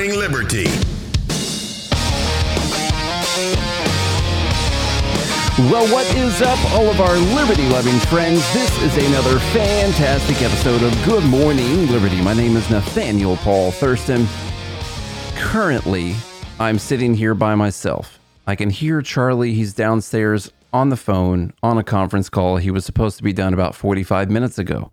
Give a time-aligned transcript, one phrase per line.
[0.00, 0.64] Morning Liberty.
[5.70, 8.40] Well, what is up, all of our liberty loving friends?
[8.54, 12.18] This is another fantastic episode of Good Morning Liberty.
[12.22, 14.26] My name is Nathaniel Paul Thurston.
[15.34, 16.14] Currently,
[16.58, 18.18] I'm sitting here by myself.
[18.46, 19.52] I can hear Charlie.
[19.52, 22.56] He's downstairs on the phone on a conference call.
[22.56, 24.92] He was supposed to be done about 45 minutes ago,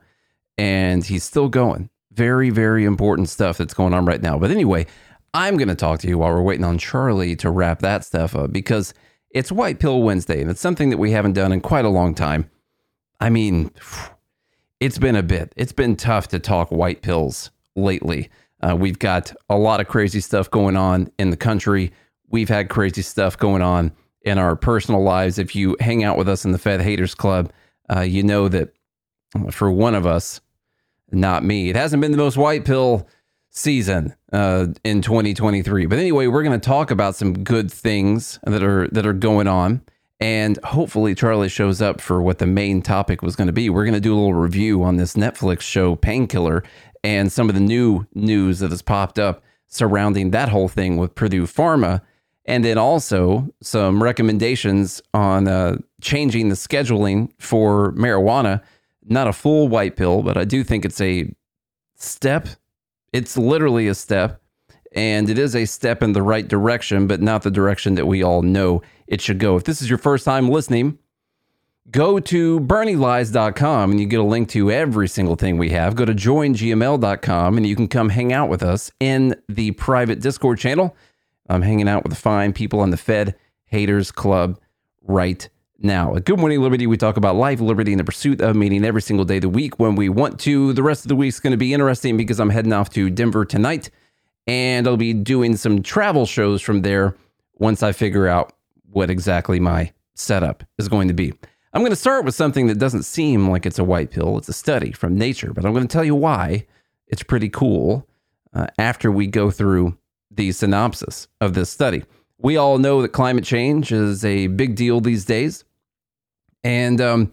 [0.58, 1.90] and he's still going.
[2.18, 4.40] Very, very important stuff that's going on right now.
[4.40, 4.88] But anyway,
[5.36, 8.36] I'm going to talk to you while we're waiting on Charlie to wrap that stuff
[8.36, 8.94] up because
[9.30, 12.16] it's White Pill Wednesday, and it's something that we haven't done in quite a long
[12.16, 12.50] time.
[13.20, 13.70] I mean,
[14.80, 15.54] it's been a bit.
[15.56, 18.32] It's been tough to talk white pills lately.
[18.62, 21.92] Uh, we've got a lot of crazy stuff going on in the country.
[22.30, 23.92] We've had crazy stuff going on
[24.24, 25.38] in our personal lives.
[25.38, 27.54] If you hang out with us in the Fed Haters Club,
[27.96, 28.74] uh, you know that
[29.52, 30.42] for one of us,
[31.12, 33.08] not me, it hasn't been the most white pill
[33.50, 35.86] season uh, in 2023.
[35.86, 39.48] But anyway, we're going to talk about some good things that are that are going
[39.48, 39.82] on,
[40.20, 43.70] and hopefully Charlie shows up for what the main topic was going to be.
[43.70, 46.64] We're going to do a little review on this Netflix show Painkiller
[47.04, 51.16] and some of the new news that has popped up surrounding that whole thing with
[51.16, 52.02] Purdue Pharma.
[52.46, 58.62] And then also some recommendations on uh, changing the scheduling for marijuana.
[59.08, 61.34] Not a full white pill, but I do think it's a
[61.96, 62.48] step
[63.14, 64.42] it's literally a step,
[64.92, 68.24] and it is a step in the right direction, but not the direction that we
[68.24, 69.56] all know it should go.
[69.56, 70.98] If this is your first time listening,
[71.90, 75.96] go to bernielies.com and you get a link to every single thing we have.
[75.96, 80.60] Go to joingml.com and you can come hang out with us in the private Discord
[80.60, 80.96] channel.
[81.50, 83.36] I'm hanging out with the fine people on the Fed
[83.66, 84.60] Haters Club
[85.02, 85.48] right
[85.80, 86.16] now.
[86.16, 89.02] At Good Morning Liberty, we talk about life, liberty, and the pursuit of meaning every
[89.02, 90.74] single day of the week when we want to.
[90.74, 93.46] The rest of the week's going to be interesting because I'm heading off to Denver
[93.46, 93.90] tonight
[94.48, 97.16] and I'll be doing some travel shows from there
[97.56, 98.54] once I figure out
[98.90, 101.34] what exactly my setup is going to be.
[101.74, 104.38] I'm going to start with something that doesn't seem like it's a white pill.
[104.38, 106.66] It's a study from Nature, but I'm going to tell you why
[107.08, 108.08] it's pretty cool
[108.54, 109.98] uh, after we go through
[110.32, 112.04] the synopsis of this study.
[112.40, 115.64] We all know that climate change is a big deal these days.
[116.64, 117.30] And um,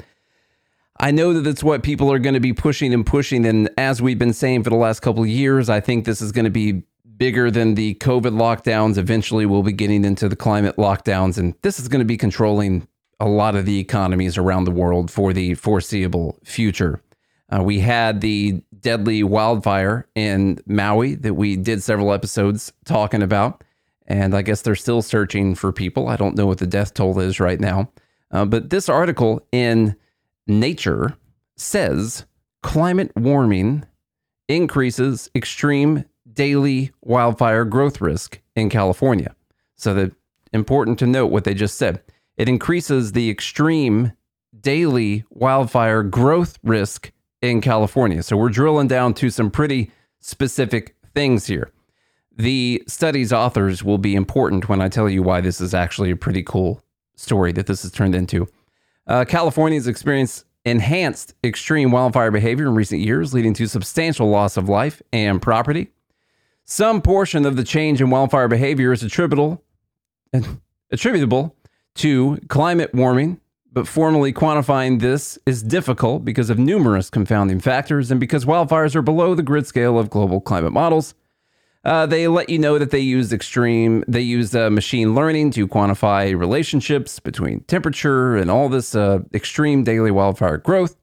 [0.98, 3.44] I know that that's what people are going to be pushing and pushing.
[3.46, 6.32] And as we've been saying for the last couple of years, I think this is
[6.32, 6.82] going to be
[7.16, 8.98] bigger than the COVID lockdowns.
[8.98, 12.86] Eventually, we'll be getting into the climate lockdowns, and this is going to be controlling
[13.20, 17.00] a lot of the economies around the world for the foreseeable future.
[17.54, 23.62] Uh, we had the deadly wildfire in Maui that we did several episodes talking about.
[24.06, 26.08] And I guess they're still searching for people.
[26.08, 27.90] I don't know what the death toll is right now.
[28.34, 29.94] Uh, but this article in
[30.46, 31.16] Nature
[31.56, 32.26] says
[32.62, 33.84] climate warming
[34.48, 39.34] increases extreme daily wildfire growth risk in California.
[39.76, 40.12] So that
[40.52, 42.02] important to note what they just said.
[42.36, 44.12] It increases the extreme
[44.60, 48.22] daily wildfire growth risk in California.
[48.22, 49.90] So we're drilling down to some pretty
[50.20, 51.70] specific things here.
[52.36, 56.16] The study's authors will be important when I tell you why this is actually a
[56.16, 56.83] pretty cool
[57.16, 58.48] story that this has turned into.
[59.06, 64.56] Uh, California has experienced enhanced extreme wildfire behavior in recent years, leading to substantial loss
[64.56, 65.90] of life and property.
[66.64, 69.62] Some portion of the change in wildfire behavior is attributable
[70.90, 71.54] attributable
[71.96, 73.40] to climate warming,
[73.72, 79.02] but formally quantifying this is difficult because of numerous confounding factors and because wildfires are
[79.02, 81.14] below the grid scale of global climate models.
[81.84, 85.68] Uh, they let you know that they use extreme, they use uh, machine learning to
[85.68, 90.96] quantify relationships between temperature and all this uh, extreme daily wildfire growth.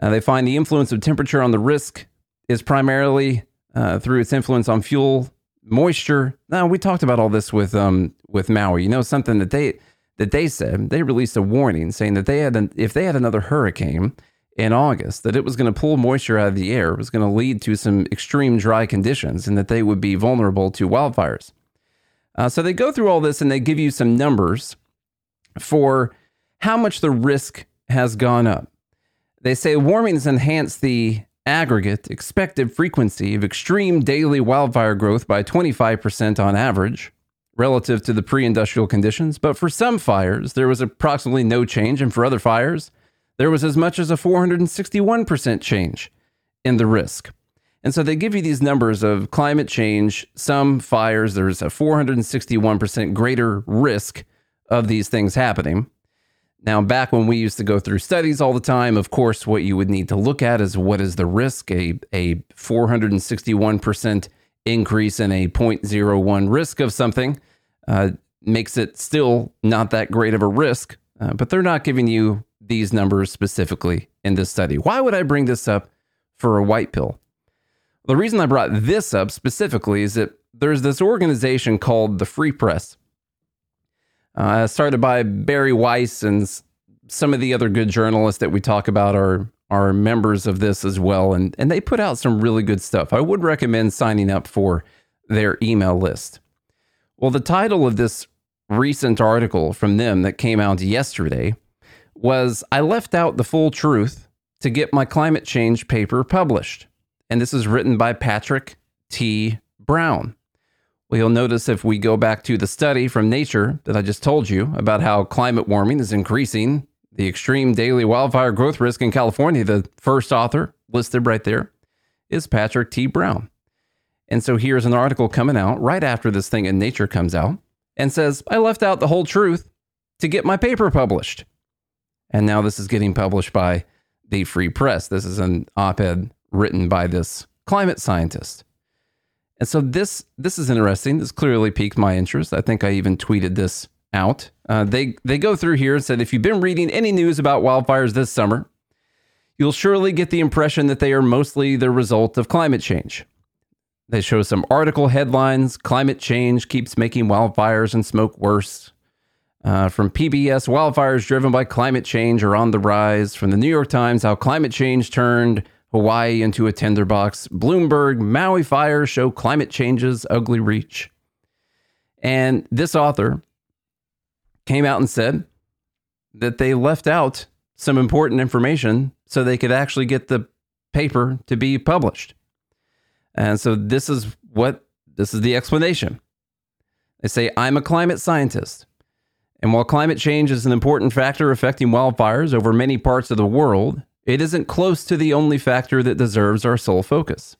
[0.00, 2.06] Uh, they find the influence of temperature on the risk
[2.48, 5.30] is primarily uh, through its influence on fuel
[5.64, 6.36] moisture.
[6.48, 8.82] Now we talked about all this with um, with Maui.
[8.82, 9.78] You know something that they
[10.18, 13.16] that they said they released a warning saying that they had an, if they had
[13.16, 14.12] another hurricane
[14.56, 17.26] in August that it was going to pull moisture out of the air, was going
[17.26, 21.52] to lead to some extreme dry conditions, and that they would be vulnerable to wildfires.
[22.36, 24.76] Uh, so they go through all this and they give you some numbers
[25.58, 26.14] for
[26.60, 28.70] how much the risk has gone up.
[29.42, 35.42] They say warming has enhanced the aggregate expected frequency of extreme daily wildfire growth by
[35.42, 37.12] 25% on average
[37.56, 39.38] relative to the pre industrial conditions.
[39.38, 42.00] But for some fires, there was approximately no change.
[42.00, 42.90] And for other fires,
[43.42, 46.12] there was as much as a 461% change
[46.64, 47.34] in the risk.
[47.82, 53.14] And so they give you these numbers of climate change, some fires, there's a 461%
[53.14, 54.22] greater risk
[54.68, 55.90] of these things happening.
[56.62, 59.64] Now, back when we used to go through studies all the time, of course, what
[59.64, 61.72] you would need to look at is what is the risk?
[61.72, 64.28] A, a 461%
[64.66, 67.40] increase in a 0.01 risk of something
[67.88, 68.10] uh,
[68.40, 72.44] makes it still not that great of a risk, uh, but they're not giving you
[72.66, 74.76] these numbers specifically in this study.
[74.76, 75.90] Why would I bring this up
[76.38, 77.18] for a white pill?
[78.06, 82.52] The reason I brought this up specifically is that there's this organization called the Free
[82.52, 82.96] Press,
[84.34, 86.48] uh, started by Bari Weiss and
[87.08, 90.84] some of the other good journalists that we talk about are are members of this
[90.84, 93.12] as well, and and they put out some really good stuff.
[93.12, 94.84] I would recommend signing up for
[95.28, 96.40] their email list.
[97.16, 98.26] Well, the title of this
[98.68, 101.54] recent article from them that came out yesterday
[102.14, 104.28] was I left out the full truth
[104.60, 106.86] to get my climate change paper published.
[107.28, 108.76] And this is written by Patrick
[109.10, 109.58] T.
[109.80, 110.34] Brown.
[111.08, 114.22] Well, you'll notice if we go back to the study from Nature that I just
[114.22, 119.10] told you about how climate warming is increasing the extreme daily wildfire growth risk in
[119.10, 121.70] California, the first author listed right there
[122.30, 123.06] is Patrick T.
[123.06, 123.50] Brown.
[124.28, 127.58] And so here's an article coming out right after this thing in Nature comes out
[127.96, 129.68] and says, I left out the whole truth
[130.20, 131.44] to get my paper published.
[132.32, 133.84] And now this is getting published by
[134.28, 135.08] the Free Press.
[135.08, 138.64] This is an op ed written by this climate scientist.
[139.60, 141.18] And so this this is interesting.
[141.18, 142.52] This clearly piqued my interest.
[142.52, 144.50] I think I even tweeted this out.
[144.68, 147.62] Uh, they they go through here and said if you've been reading any news about
[147.62, 148.68] wildfires this summer,
[149.58, 153.24] you'll surely get the impression that they are mostly the result of climate change.
[154.08, 158.91] They show some article headlines: "Climate change keeps making wildfires and smoke worse."
[159.64, 163.34] Uh, from PBS, wildfires driven by climate change are on the rise.
[163.34, 165.62] From the New York Times, how climate change turned
[165.92, 167.46] Hawaii into a tinderbox.
[167.48, 171.10] Bloomberg, Maui fires show climate change's ugly reach.
[172.22, 173.42] And this author
[174.66, 175.44] came out and said
[176.34, 180.48] that they left out some important information so they could actually get the
[180.92, 182.34] paper to be published.
[183.34, 184.84] And so this is what
[185.16, 186.20] this is the explanation.
[187.20, 188.86] They say, I'm a climate scientist.
[189.62, 193.46] And while climate change is an important factor affecting wildfires over many parts of the
[193.46, 197.56] world, it isn't close to the only factor that deserves our sole focus.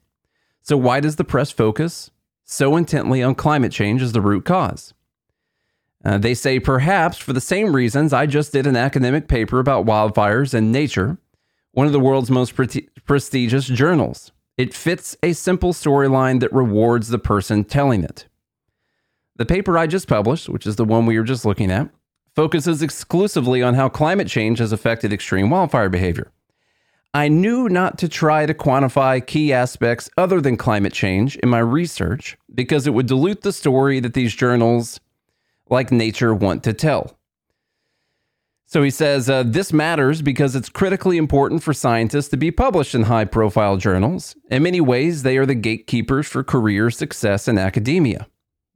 [0.63, 2.11] So, why does the press focus
[2.45, 4.95] so intently on climate change as the root cause?
[6.05, 9.87] Uh, they say perhaps for the same reasons I just did an academic paper about
[9.87, 11.19] wildfires in Nature,
[11.71, 14.33] one of the world's most pre- prestigious journals.
[14.59, 18.27] It fits a simple storyline that rewards the person telling it.
[19.43, 21.91] The paper I just published, which is the one we were just looking at,
[22.37, 26.31] focuses exclusively on how climate change has affected extreme wildfire behavior.
[27.13, 31.59] I knew not to try to quantify key aspects other than climate change in my
[31.59, 35.01] research because it would dilute the story that these journals
[35.69, 37.19] like nature want to tell.
[38.67, 42.95] So he says uh, this matters because it's critically important for scientists to be published
[42.95, 44.37] in high profile journals.
[44.53, 48.29] In many ways, they are the gatekeepers for career success in academia.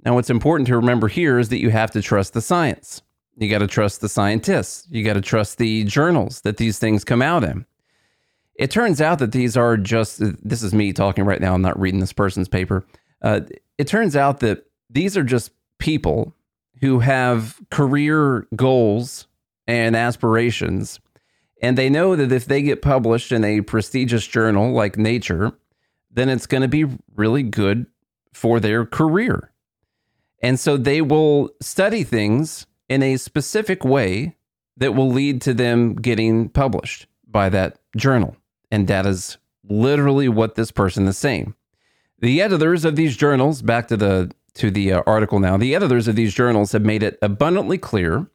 [0.06, 3.02] Now, what's important to remember here is that you have to trust the science.
[3.36, 4.86] You got to trust the scientists.
[4.88, 7.66] You got to trust the journals that these things come out in.
[8.54, 11.54] It turns out that these are just, this is me talking right now.
[11.54, 12.86] I'm not reading this person's paper.
[13.20, 13.40] Uh,
[13.78, 16.32] it turns out that these are just people
[16.80, 19.26] who have career goals
[19.66, 21.00] and aspirations.
[21.60, 25.50] And they know that if they get published in a prestigious journal like Nature,
[26.12, 26.84] then it's going to be
[27.16, 27.86] really good
[28.32, 29.50] for their career.
[30.42, 34.36] And so they will study things in a specific way
[34.76, 38.36] that will lead to them getting published by that journal.
[38.70, 39.38] And that is
[39.68, 41.54] literally what this person is saying.
[42.20, 45.58] The editors of these journals, back to the to the uh, article now.
[45.58, 48.26] The editors of these journals have made it abundantly clear,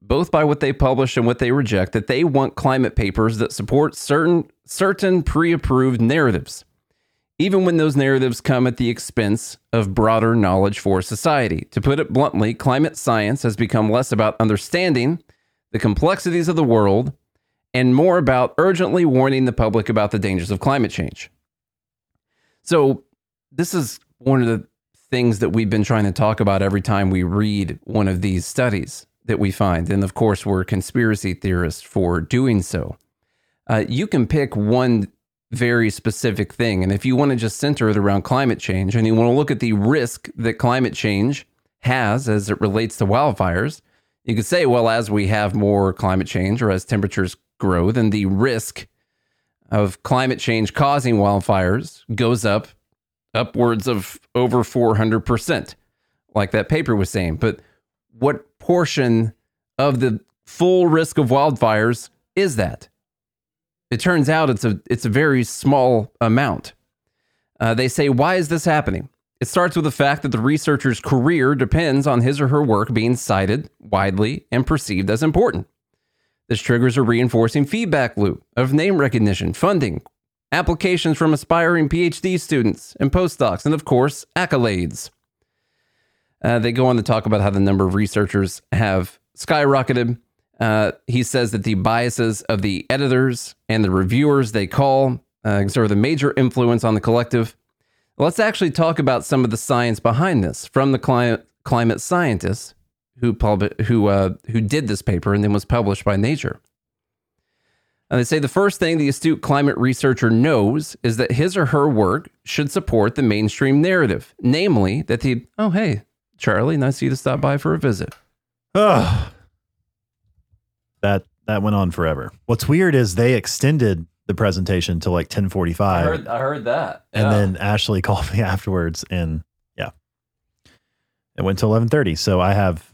[0.00, 3.52] both by what they publish and what they reject, that they want climate papers that
[3.52, 6.64] support certain certain pre-approved narratives,
[7.38, 11.66] even when those narratives come at the expense of broader knowledge for society.
[11.72, 15.22] To put it bluntly, climate science has become less about understanding
[15.72, 17.12] the complexities of the world
[17.74, 21.30] and more about urgently warning the public about the dangers of climate change.
[22.62, 23.04] So,
[23.52, 24.66] this is one of the
[25.10, 28.44] things that we've been trying to talk about every time we read one of these
[28.44, 29.90] studies that we find.
[29.90, 32.96] And of course, we're conspiracy theorists for doing so.
[33.68, 35.08] Uh, you can pick one
[35.52, 36.82] very specific thing.
[36.82, 39.36] And if you want to just center it around climate change and you want to
[39.36, 41.46] look at the risk that climate change
[41.80, 43.80] has as it relates to wildfires,
[44.24, 48.10] you could say, well, as we have more climate change or as temperatures grow, then
[48.10, 48.86] the risk
[49.70, 52.68] of climate change causing wildfires goes up
[53.34, 55.74] upwards of over 400%,
[56.34, 57.36] like that paper was saying.
[57.36, 57.60] But
[58.18, 59.32] what portion
[59.78, 62.88] of the full risk of wildfires is that?
[63.90, 66.72] It turns out it's a it's a very small amount.
[67.58, 69.08] Uh, they say, why is this happening?
[69.40, 72.92] It starts with the fact that the researcher's career depends on his or her work
[72.92, 75.66] being cited widely and perceived as important.
[76.48, 80.02] This triggers a reinforcing feedback loop of name recognition, funding,
[80.52, 85.10] applications from aspiring PhD students and postdocs, and of course, accolades.
[86.42, 90.18] Uh, they go on to talk about how the number of researchers have skyrocketed.
[90.58, 95.50] Uh, he says that the biases of the editors and the reviewers they call uh,
[95.50, 97.56] exert the major influence on the collective.
[98.18, 102.74] Let's actually talk about some of the science behind this from the climate scientists
[103.18, 106.60] who pub- who uh, who did this paper and then was published by Nature.
[108.08, 111.66] And they say the first thing the astute climate researcher knows is that his or
[111.66, 116.02] her work should support the mainstream narrative, namely that the oh hey
[116.38, 118.14] Charlie, nice of you to stop by for a visit.
[118.74, 119.32] Ugh.
[121.06, 122.32] That that went on forever.
[122.46, 127.04] What's weird is they extended the presentation to like 1045 I heard that.
[127.12, 129.44] and then Ashley called me afterwards and
[129.78, 129.90] yeah.
[131.38, 132.92] It went to 11:30, so I have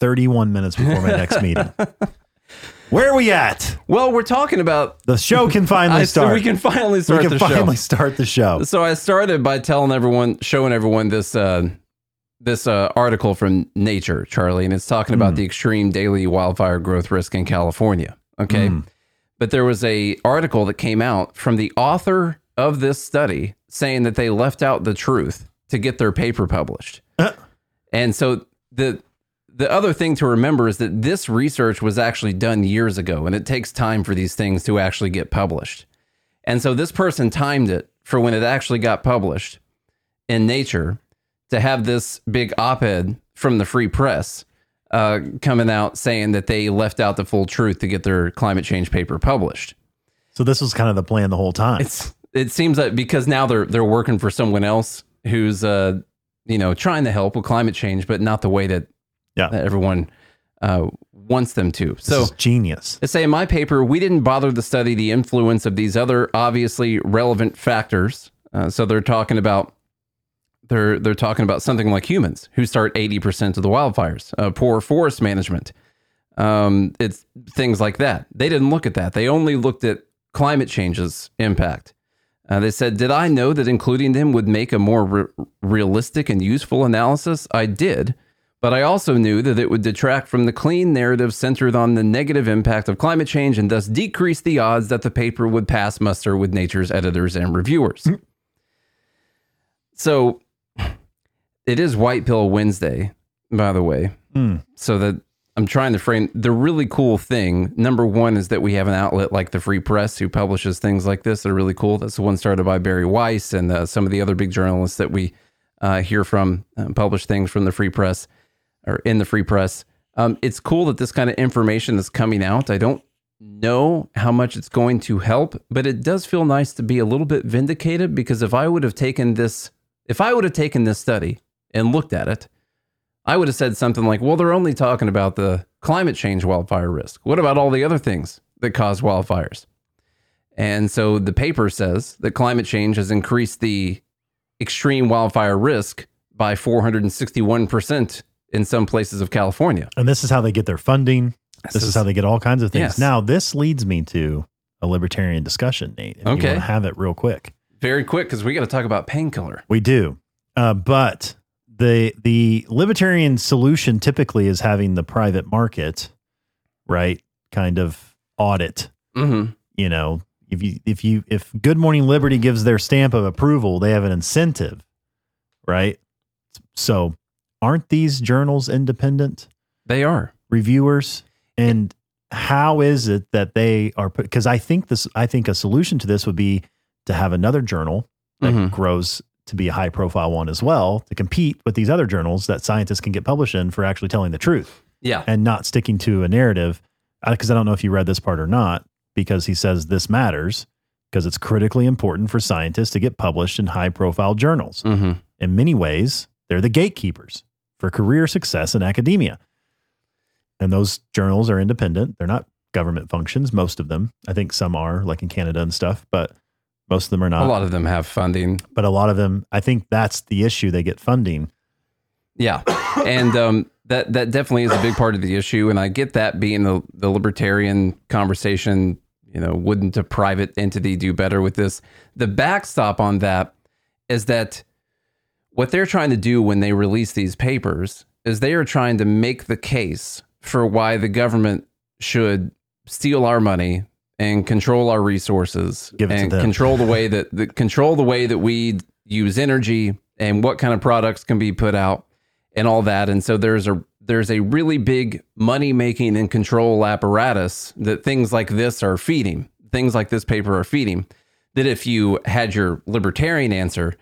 [0.00, 1.72] 31 minutes before my next meeting.
[2.90, 3.76] Where are we at?
[3.86, 6.34] well, we're talking about The show can finally I, start.
[6.34, 7.80] we can finally start we can the finally show.
[7.80, 8.64] start the show.
[8.64, 11.68] So I started by telling everyone, showing everyone this uh,
[12.40, 15.36] this uh, article from Nature, Charlie, and it's talking about Mm.
[15.36, 18.16] the extreme daily wildfire growth risk in California.
[18.38, 18.84] Okay, Mm.
[19.38, 24.02] but there was a article that came out from the author of this study saying
[24.04, 27.02] that they left out the truth to get their paper published.
[27.18, 27.32] Uh.
[27.92, 29.02] And so the
[29.52, 33.34] the other thing to remember is that this research was actually done years ago, and
[33.34, 35.86] it takes time for these things to actually get published.
[36.44, 39.58] And so this person timed it for when it actually got published
[40.28, 40.98] in Nature
[41.50, 44.44] to have this big op ed from the Free Press
[44.90, 48.64] uh, coming out saying that they left out the full truth to get their climate
[48.64, 49.74] change paper published.
[50.30, 51.80] So this was kind of the plan the whole time.
[51.80, 55.98] It's it seems that because now they're they're working for someone else who's uh
[56.46, 58.86] you know trying to help with climate change, but not the way that
[59.36, 59.48] Yeah.
[59.48, 60.08] that everyone
[60.62, 61.94] uh, wants them to.
[61.94, 62.96] This So genius.
[62.96, 66.28] They say in my paper, we didn't bother to study the influence of these other
[66.34, 68.30] obviously relevant factors.
[68.52, 69.74] Uh, so they're talking about
[70.70, 74.50] they're they're talking about something like humans who start eighty percent of the wildfires, uh,
[74.50, 75.72] poor forest management,
[76.38, 78.26] um, it's things like that.
[78.34, 79.12] They didn't look at that.
[79.12, 79.98] They only looked at
[80.32, 81.92] climate change's impact.
[82.48, 85.24] Uh, they said, "Did I know that including them would make a more re-
[85.60, 87.46] realistic and useful analysis?
[87.50, 88.14] I did."
[88.62, 92.04] But I also knew that it would detract from the clean narrative centered on the
[92.04, 95.98] negative impact of climate change and thus decrease the odds that the paper would pass
[95.98, 98.06] muster with nature's editors and reviewers.
[99.94, 100.40] So
[101.70, 103.12] it is White Pill Wednesday,
[103.52, 104.10] by the way.
[104.34, 104.64] Mm.
[104.74, 105.20] So that
[105.56, 107.72] I'm trying to frame the really cool thing.
[107.76, 111.06] Number one is that we have an outlet like the Free Press who publishes things
[111.06, 111.98] like this that are really cool.
[111.98, 114.96] That's the one started by Bari Weiss and uh, some of the other big journalists
[114.96, 115.32] that we
[115.80, 118.26] uh, hear from uh, publish things from the Free Press
[118.86, 119.84] or in the Free Press.
[120.16, 122.68] Um, it's cool that this kind of information is coming out.
[122.68, 123.02] I don't
[123.38, 127.04] know how much it's going to help, but it does feel nice to be a
[127.04, 129.70] little bit vindicated because if I would have taken this,
[130.06, 131.38] if I would have taken this study
[131.72, 132.48] and looked at it,
[133.24, 136.90] I would have said something like, well, they're only talking about the climate change wildfire
[136.90, 137.20] risk.
[137.24, 139.66] What about all the other things that cause wildfires?
[140.56, 144.00] And so the paper says that climate change has increased the
[144.60, 148.22] extreme wildfire risk by 461%
[148.52, 149.88] in some places of California.
[149.96, 151.34] And this is how they get their funding.
[151.72, 152.82] This, is, how they get all kinds of things.
[152.82, 152.98] Yes.
[152.98, 154.46] Now, this leads me to
[154.80, 156.18] a libertarian discussion, Nate.
[156.24, 156.56] Okay.
[156.58, 157.52] Have it real quick.
[157.80, 159.62] very quick because we got to talk about painkiller.
[159.68, 160.18] We do.
[160.56, 161.34] Uh, but
[161.80, 166.10] the the libertarian solution typically is having the private market,
[166.86, 167.20] right?
[167.50, 168.90] Kind of audit.
[169.16, 169.52] Mm-hmm.
[169.76, 173.80] You know, if you if you if Good Morning Liberty gives their stamp of approval,
[173.80, 174.80] they have an incentive,
[175.66, 175.98] right?
[176.76, 177.14] So,
[177.62, 179.48] aren't these journals independent
[179.86, 180.32] They are.
[180.50, 181.24] reviewers?
[181.58, 181.94] And
[182.30, 184.08] how is it that they are?
[184.08, 186.62] Because I think this, I think a solution to this would be
[187.06, 188.08] to have another journal
[188.40, 188.70] that Mhm.
[188.70, 189.20] grows
[189.50, 192.64] to be a high profile one as well to compete with these other journals that
[192.64, 195.22] scientists can get published in for actually telling the truth Yeah.
[195.26, 196.80] and not sticking to a narrative.
[197.28, 200.08] Because I don't know if you read this part or not, because he says this
[200.08, 200.66] matters
[201.10, 204.82] because it's critically important for scientists to get published in high profile journals.
[204.84, 205.12] Mm-hmm.
[205.40, 207.42] In many ways, they're the gatekeepers
[207.80, 209.38] for career success in academia.
[210.60, 212.16] And those journals are independent.
[212.18, 214.12] They're not government functions, most of them.
[214.28, 216.30] I think some are, like in Canada and stuff, but
[216.90, 217.44] most of them are not.
[217.44, 218.60] A lot of them have funding.
[218.74, 220.70] But a lot of them, I think that's the issue.
[220.70, 221.50] They get funding.
[222.36, 222.62] Yeah,
[223.04, 226.14] and um, that that definitely is a big part of the issue, and I get
[226.14, 228.98] that being the the libertarian conversation.
[229.32, 231.80] You know, wouldn't a private entity do better with this?
[232.16, 233.54] The backstop on that
[234.08, 234.64] is that
[235.50, 239.04] what they're trying to do when they release these papers is they are trying to
[239.04, 241.66] make the case for why the government
[242.00, 242.50] should
[242.86, 243.84] steal our money
[244.20, 246.40] and control our resources Give it to and them.
[246.42, 250.74] control the way that the, control the way that we use energy and what kind
[250.74, 252.06] of products can be put out
[252.54, 253.08] and all that.
[253.08, 258.32] And so there's a there's a really big money making and control apparatus that things
[258.32, 259.48] like this are feeding.
[259.72, 261.06] Things like this paper are feeding.
[261.54, 263.94] That if you had your libertarian answer,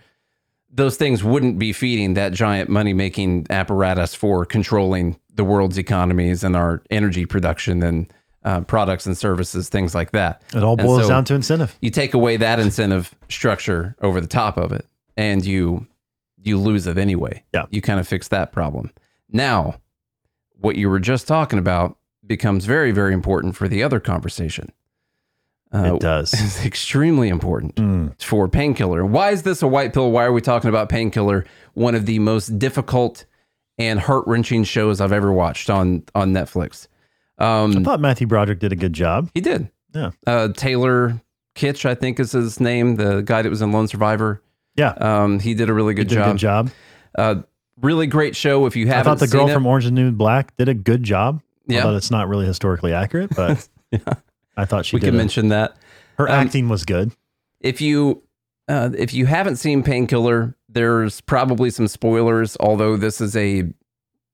[0.70, 6.42] those things wouldn't be feeding that giant money making apparatus for controlling the world's economies
[6.42, 8.12] and our energy production and
[8.48, 10.40] uh, products and services, things like that.
[10.54, 11.76] It all boils so- down to incentive.
[11.82, 14.86] you take away that incentive structure over the top of it
[15.16, 15.86] and you
[16.42, 17.66] you lose it anyway Yeah.
[17.70, 18.90] you kind of fix that problem
[19.30, 19.80] now
[20.60, 24.72] what you were just talking about becomes very very important for the other conversation
[25.74, 26.32] uh, it does.
[26.42, 28.22] it's extremely important Mm.
[28.22, 31.94] for painkiller why is this a white pill why are we talking about painkiller one
[31.96, 33.24] of the most difficult
[33.78, 36.86] and heart-wrenching shows i've ever watched on on netflix
[37.38, 39.30] I um, thought Matthew Broderick did a good job.
[39.34, 40.10] he did Yeah.
[40.26, 41.20] uh, Taylor
[41.54, 44.42] Kitsch, I think is his name, the guy that was in Lone Survivor.
[44.76, 44.90] Yeah.
[44.92, 46.32] Um, he did a really good job.
[46.32, 46.70] good job.
[47.16, 47.36] Uh,
[47.80, 48.66] really great show.
[48.66, 50.74] If you haven't I thought the girl it, from Orange and New Black did a
[50.74, 51.42] good job.
[51.66, 51.84] Yeah.
[51.84, 53.68] Although it's not really historically accurate, but
[54.56, 55.76] I thought she we a- mention that.
[56.16, 57.12] her um, acting was good.
[57.60, 58.22] If you
[58.68, 62.56] uh, if you haven't seen Painkiller, there's probably some spoilers.
[62.60, 63.64] Although this is a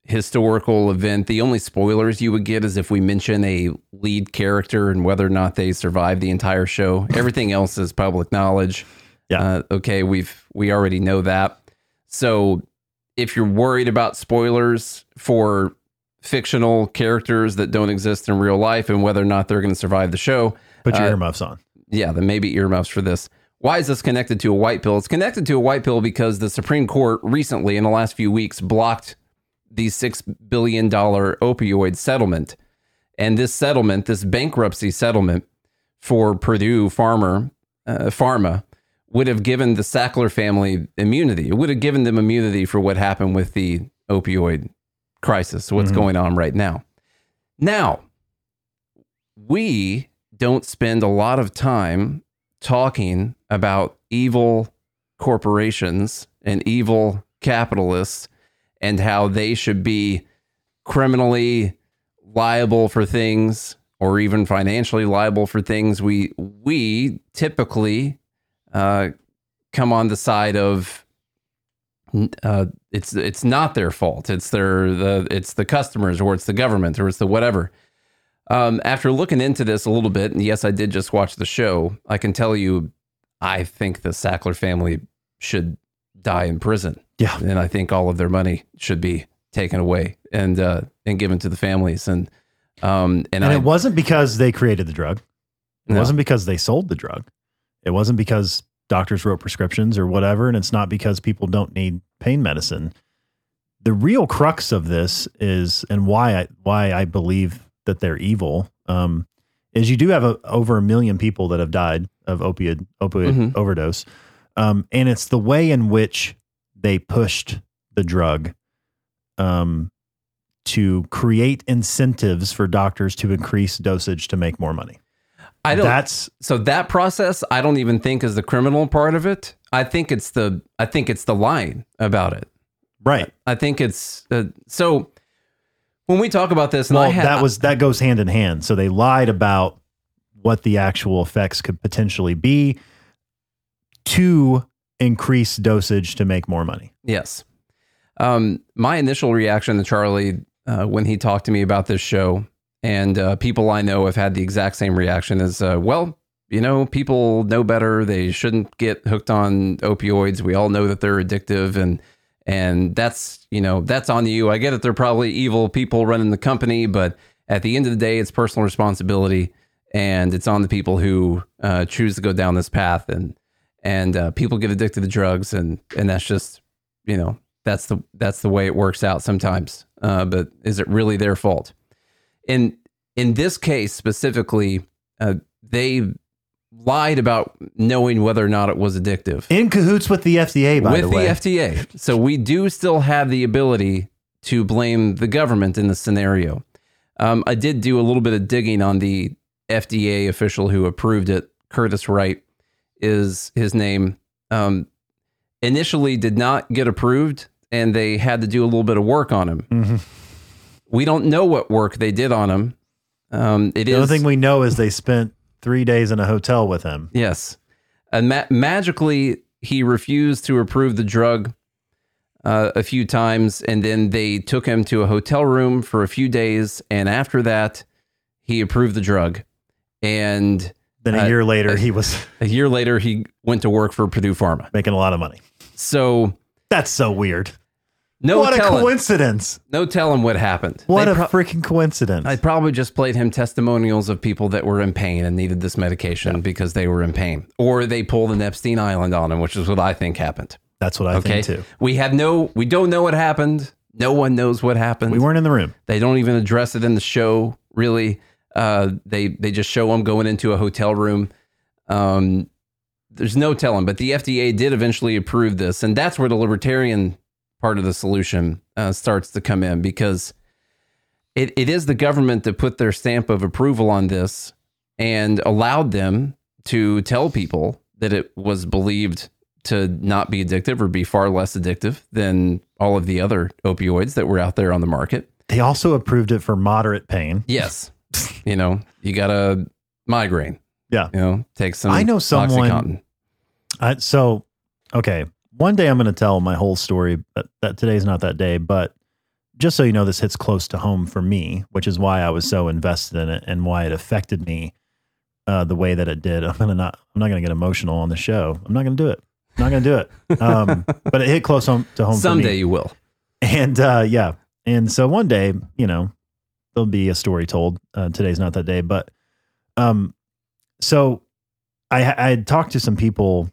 [0.04, 4.90] historical event, the only spoilers you would get is if we mention a lead character
[4.90, 7.06] and whether or not they survive the entire show.
[7.14, 8.84] Everything else is public knowledge.
[9.30, 9.42] Yeah.
[9.42, 11.58] Uh, okay, we've we already know that.
[12.06, 12.62] So
[13.16, 15.74] if you're worried about spoilers for
[16.20, 19.78] fictional characters that don't exist in real life and whether or not they're going to
[19.78, 21.58] survive the show, Put your uh, earmuffs on.
[21.88, 23.28] yeah, then maybe earmuffs for this.
[23.58, 24.98] Why is this connected to a white pill?
[24.98, 28.30] It's connected to a white pill because the Supreme Court recently, in the last few
[28.30, 29.16] weeks, blocked
[29.74, 32.56] the $6 billion opioid settlement.
[33.18, 35.44] And this settlement, this bankruptcy settlement
[36.00, 37.50] for Purdue Farmer,
[37.86, 38.62] uh, Pharma,
[39.10, 41.48] would have given the Sackler family immunity.
[41.48, 44.68] It would have given them immunity for what happened with the opioid
[45.22, 45.94] crisis, what's Mhm.
[45.94, 46.84] going on right now.
[47.58, 48.00] Now,
[49.36, 52.22] we don't spend a lot of time
[52.60, 54.68] talking about evil
[55.18, 58.28] corporations and evil capitalists
[58.84, 60.26] and how they should be
[60.84, 61.74] criminally
[62.34, 68.18] liable for things or even financially liable for things we we typically
[68.74, 69.08] uh,
[69.72, 71.06] come on the side of
[72.42, 74.28] uh, it's it's not their fault.
[74.28, 77.72] It's their the it's the customers or it's the government or it's the whatever.
[78.50, 81.46] Um, after looking into this a little bit, and yes, I did just watch the
[81.46, 82.92] show, I can tell you,
[83.40, 85.00] I think the Sackler family
[85.38, 85.78] should
[86.24, 86.98] die in prison.
[87.18, 87.38] Yeah.
[87.38, 91.38] And I think all of their money should be taken away and uh, and given
[91.38, 92.08] to the families.
[92.08, 92.28] And
[92.82, 95.18] um, and, And I it wasn't because they created the drug.
[95.86, 96.00] It No.
[96.00, 97.28] wasn't because they sold the drug.
[97.84, 100.48] It wasn't because doctors wrote prescriptions or whatever.
[100.48, 102.92] And it's not because people don't need pain medicine.
[103.82, 108.70] The real crux of this is, and why I why I believe that they're evil,
[108.86, 109.26] um,
[109.74, 113.34] is you do have a, over a million people that have died of opiate opioid
[113.34, 113.56] Mhm.
[113.56, 114.06] overdose,
[114.56, 116.36] um, and it's the way in which
[116.78, 117.60] they pushed
[117.94, 118.54] the drug
[119.38, 119.90] um,
[120.64, 124.98] to create incentives for doctors to increase dosage to make more money.
[125.64, 125.86] I don't.
[125.86, 129.56] That's so that process, I don't even think is the criminal part of it.
[129.72, 132.48] I think it's the I think it's the lying about it.
[133.02, 133.32] right.
[133.46, 135.10] I think it's uh, so.
[136.06, 138.28] When we talk about this, and I Well, had, that was that goes hand in
[138.28, 138.62] hand.
[138.62, 139.80] So they lied about
[140.42, 142.78] what the actual effects could potentially be
[144.06, 144.64] to
[145.00, 146.92] increase dosage to make more money.
[147.02, 147.44] Yes.
[148.18, 152.46] Um, my initial reaction to Charlie uh, when he talked to me about this show,
[152.82, 156.60] and uh, people I know have had the exact same reaction is, uh, well, you
[156.60, 158.04] know, people know better.
[158.04, 160.42] They shouldn't get hooked on opioids.
[160.42, 162.00] We all know that they're addictive, and
[162.46, 164.50] and that's you know that's on you.
[164.50, 164.82] I get it.
[164.82, 167.16] They're probably evil people running the company, but
[167.48, 169.52] at the end of the day, it's personal responsibility,
[169.92, 173.08] and it's on the people who uh, choose to go down this path.
[173.08, 173.36] And
[173.84, 176.62] and uh, people get addicted to drugs, and and that's just
[177.04, 179.86] you know that's the that's the way it works out sometimes.
[180.02, 181.72] Uh, but is it really their fault?
[182.48, 182.76] In
[183.14, 184.84] in this case specifically,
[185.20, 186.12] uh, they
[186.76, 191.00] lied about knowing whether or not it was addictive In cahoots with the FDA, by
[191.00, 191.26] the way.
[191.28, 191.76] with the the, way.
[191.76, 192.00] FDA.
[192.00, 194.08] So we do still have the ability
[194.42, 196.64] to blame the government in this scenario.
[197.20, 199.34] Um, I did do a little bit of digging on the
[199.68, 201.48] FDA official who approved it.
[201.68, 202.43] Curtis Wright
[203.04, 204.18] is his name.
[204.50, 204.86] Um,
[205.62, 209.32] initially did not get approved and they had to do a little bit of work
[209.32, 209.66] on him.
[209.70, 209.96] Mm-hmm.
[210.90, 212.74] We don't know what work they did on him.
[213.30, 216.26] Um, it The is only thing we know is they spent three days in a
[216.26, 217.10] hotel with him.
[217.12, 217.56] yes,
[218.12, 221.52] and ma- magically he refused to approve the drug
[222.44, 226.08] uh, a few times, and then they took him to a hotel room for a
[226.08, 227.82] few days, and after that,
[228.42, 229.42] he approved the drug,
[230.02, 230.72] and
[231.04, 234.08] Then a Uh, year later, he was a year later he went to work for
[234.08, 234.68] Purdue Pharma.
[234.72, 235.38] making a lot of money.
[235.74, 236.36] So
[236.70, 237.50] That's so weird.
[238.22, 239.60] no what a coincidence.
[239.72, 240.82] no telling what happened.
[240.86, 242.26] What They a pro- freaking coincidence.
[242.26, 245.76] I probably just played him testimonials of people that were in pain and needed this
[245.76, 249.56] medication because they were in pain, or they pulled an Epstein Island on him, which
[249.56, 250.56] is what I think happened.
[250.80, 251.64] That's what I Okay, think too.
[251.80, 253.72] we have no, we don't know what happened.
[253.92, 255.12] No one knows what happened.
[255.12, 255.74] We weren't in the room.
[255.86, 257.56] They don't even address it in the show.
[257.74, 258.20] Really,
[258.54, 261.30] uh, they they just show him going into a hotel room.
[261.88, 262.48] Um,
[263.10, 267.16] there's no telling, but the FDA did eventually approve this, and that's where the libertarian
[267.60, 270.34] part of the solution uh, starts to come in because
[271.34, 274.52] it, it is the government that put their stamp of approval on this
[274.98, 279.28] and allowed them to tell people that it was believed
[279.64, 284.14] to not be addictive or be far less addictive than all of the other opioids
[284.14, 285.30] that were out there on the market.
[285.48, 287.44] They also approved it for moderate pain.
[287.46, 287.90] Yes.
[288.44, 289.66] you know, you got a
[290.06, 290.58] migraine.
[290.90, 291.08] Yeah.
[291.12, 293.02] You know, take some I know someone-
[293.80, 294.44] I, so,
[294.94, 295.24] okay.
[295.56, 298.58] One day I'm going to tell my whole story, but that today's not that day.
[298.58, 298.94] But
[299.56, 302.30] just so you know, this hits close to home for me, which is why I
[302.30, 304.74] was so invested in it and why it affected me
[305.46, 306.42] uh, the way that it did.
[306.44, 306.98] I'm gonna not.
[307.14, 308.58] I'm not gonna get emotional on the show.
[308.64, 309.22] I'm not gonna do it.
[309.56, 310.42] I'm not gonna do it.
[310.42, 312.14] Um, but it hit close home to home.
[312.14, 312.58] for Someday me.
[312.58, 312.90] you will.
[313.42, 314.34] And uh, yeah,
[314.66, 316.10] and so one day, you know,
[316.74, 317.78] there'll be a story told.
[317.94, 319.10] Uh, today's not that day, but
[319.76, 320.14] um,
[320.80, 321.22] so
[321.90, 323.50] I, I had talked to some people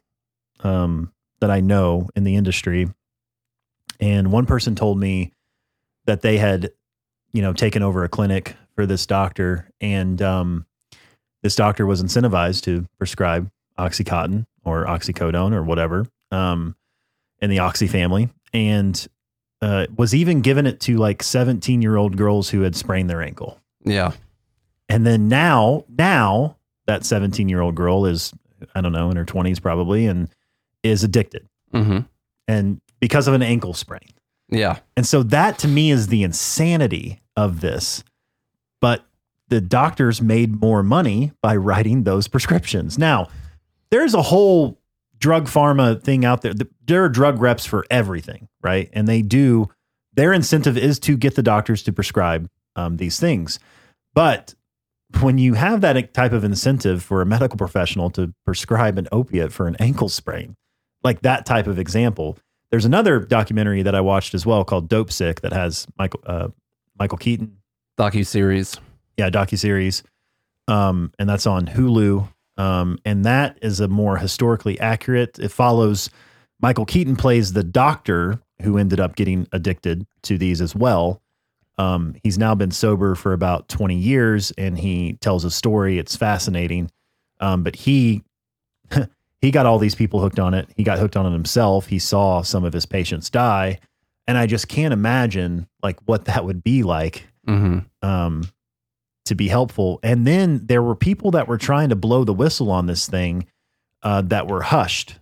[0.60, 2.88] um, that I know in the industry,
[4.00, 5.32] and one person told me
[6.06, 6.70] that they had,
[7.32, 10.66] you know, taken over a clinic for this doctor, and um,
[11.42, 16.76] this doctor was incentivized to prescribe OxyContin or oxycodone or whatever um,
[17.40, 19.06] in the Oxy family, and
[19.62, 23.22] uh, was even given it to like 17 year old girls who had sprained their
[23.22, 23.58] ankle.
[23.84, 24.12] Yeah.
[24.88, 28.34] And then now, now that 17 year old girl is,
[28.74, 30.28] I don't know, in her 20s probably, and
[30.82, 32.00] is addicted hmm
[32.48, 34.08] and because of an ankle sprain.
[34.50, 34.80] Yeah.
[34.96, 38.04] And so that to me is the insanity of this.
[38.80, 39.04] But
[39.48, 42.98] the doctors made more money by writing those prescriptions.
[42.98, 43.28] Now,
[43.90, 44.78] there's a whole
[45.22, 46.52] drug pharma thing out there.
[46.84, 48.90] There are drug reps for everything, right?
[48.92, 49.70] And they do,
[50.12, 53.60] their incentive is to get the doctors to prescribe um, these things.
[54.14, 54.54] But
[55.20, 59.52] when you have that type of incentive for a medical professional to prescribe an opiate
[59.52, 60.56] for an ankle sprain,
[61.04, 62.36] like that type of example,
[62.70, 66.48] there's another documentary that I watched as well called Dopesick that has Michael uh,
[66.98, 67.58] Michael Keaton,
[67.98, 68.76] Docu series.
[69.16, 70.02] yeah, docu series,
[70.66, 72.28] um, and that's on Hulu.
[72.62, 75.36] Um, and that is a more historically accurate.
[75.40, 76.10] It follows
[76.60, 81.20] Michael Keaton plays the doctor who ended up getting addicted to these as well.
[81.76, 85.98] Um, he's now been sober for about 20 years, and he tells a story.
[85.98, 86.88] It's fascinating.
[87.40, 88.22] Um, but he
[89.40, 90.68] he got all these people hooked on it.
[90.76, 91.88] He got hooked on it himself.
[91.88, 93.80] He saw some of his patients die,
[94.28, 98.44] and I just can't imagine like what that would be like hmm um,
[99.24, 100.00] to be helpful.
[100.02, 103.46] And then there were people that were trying to blow the whistle on this thing
[104.02, 105.18] uh, that were hushed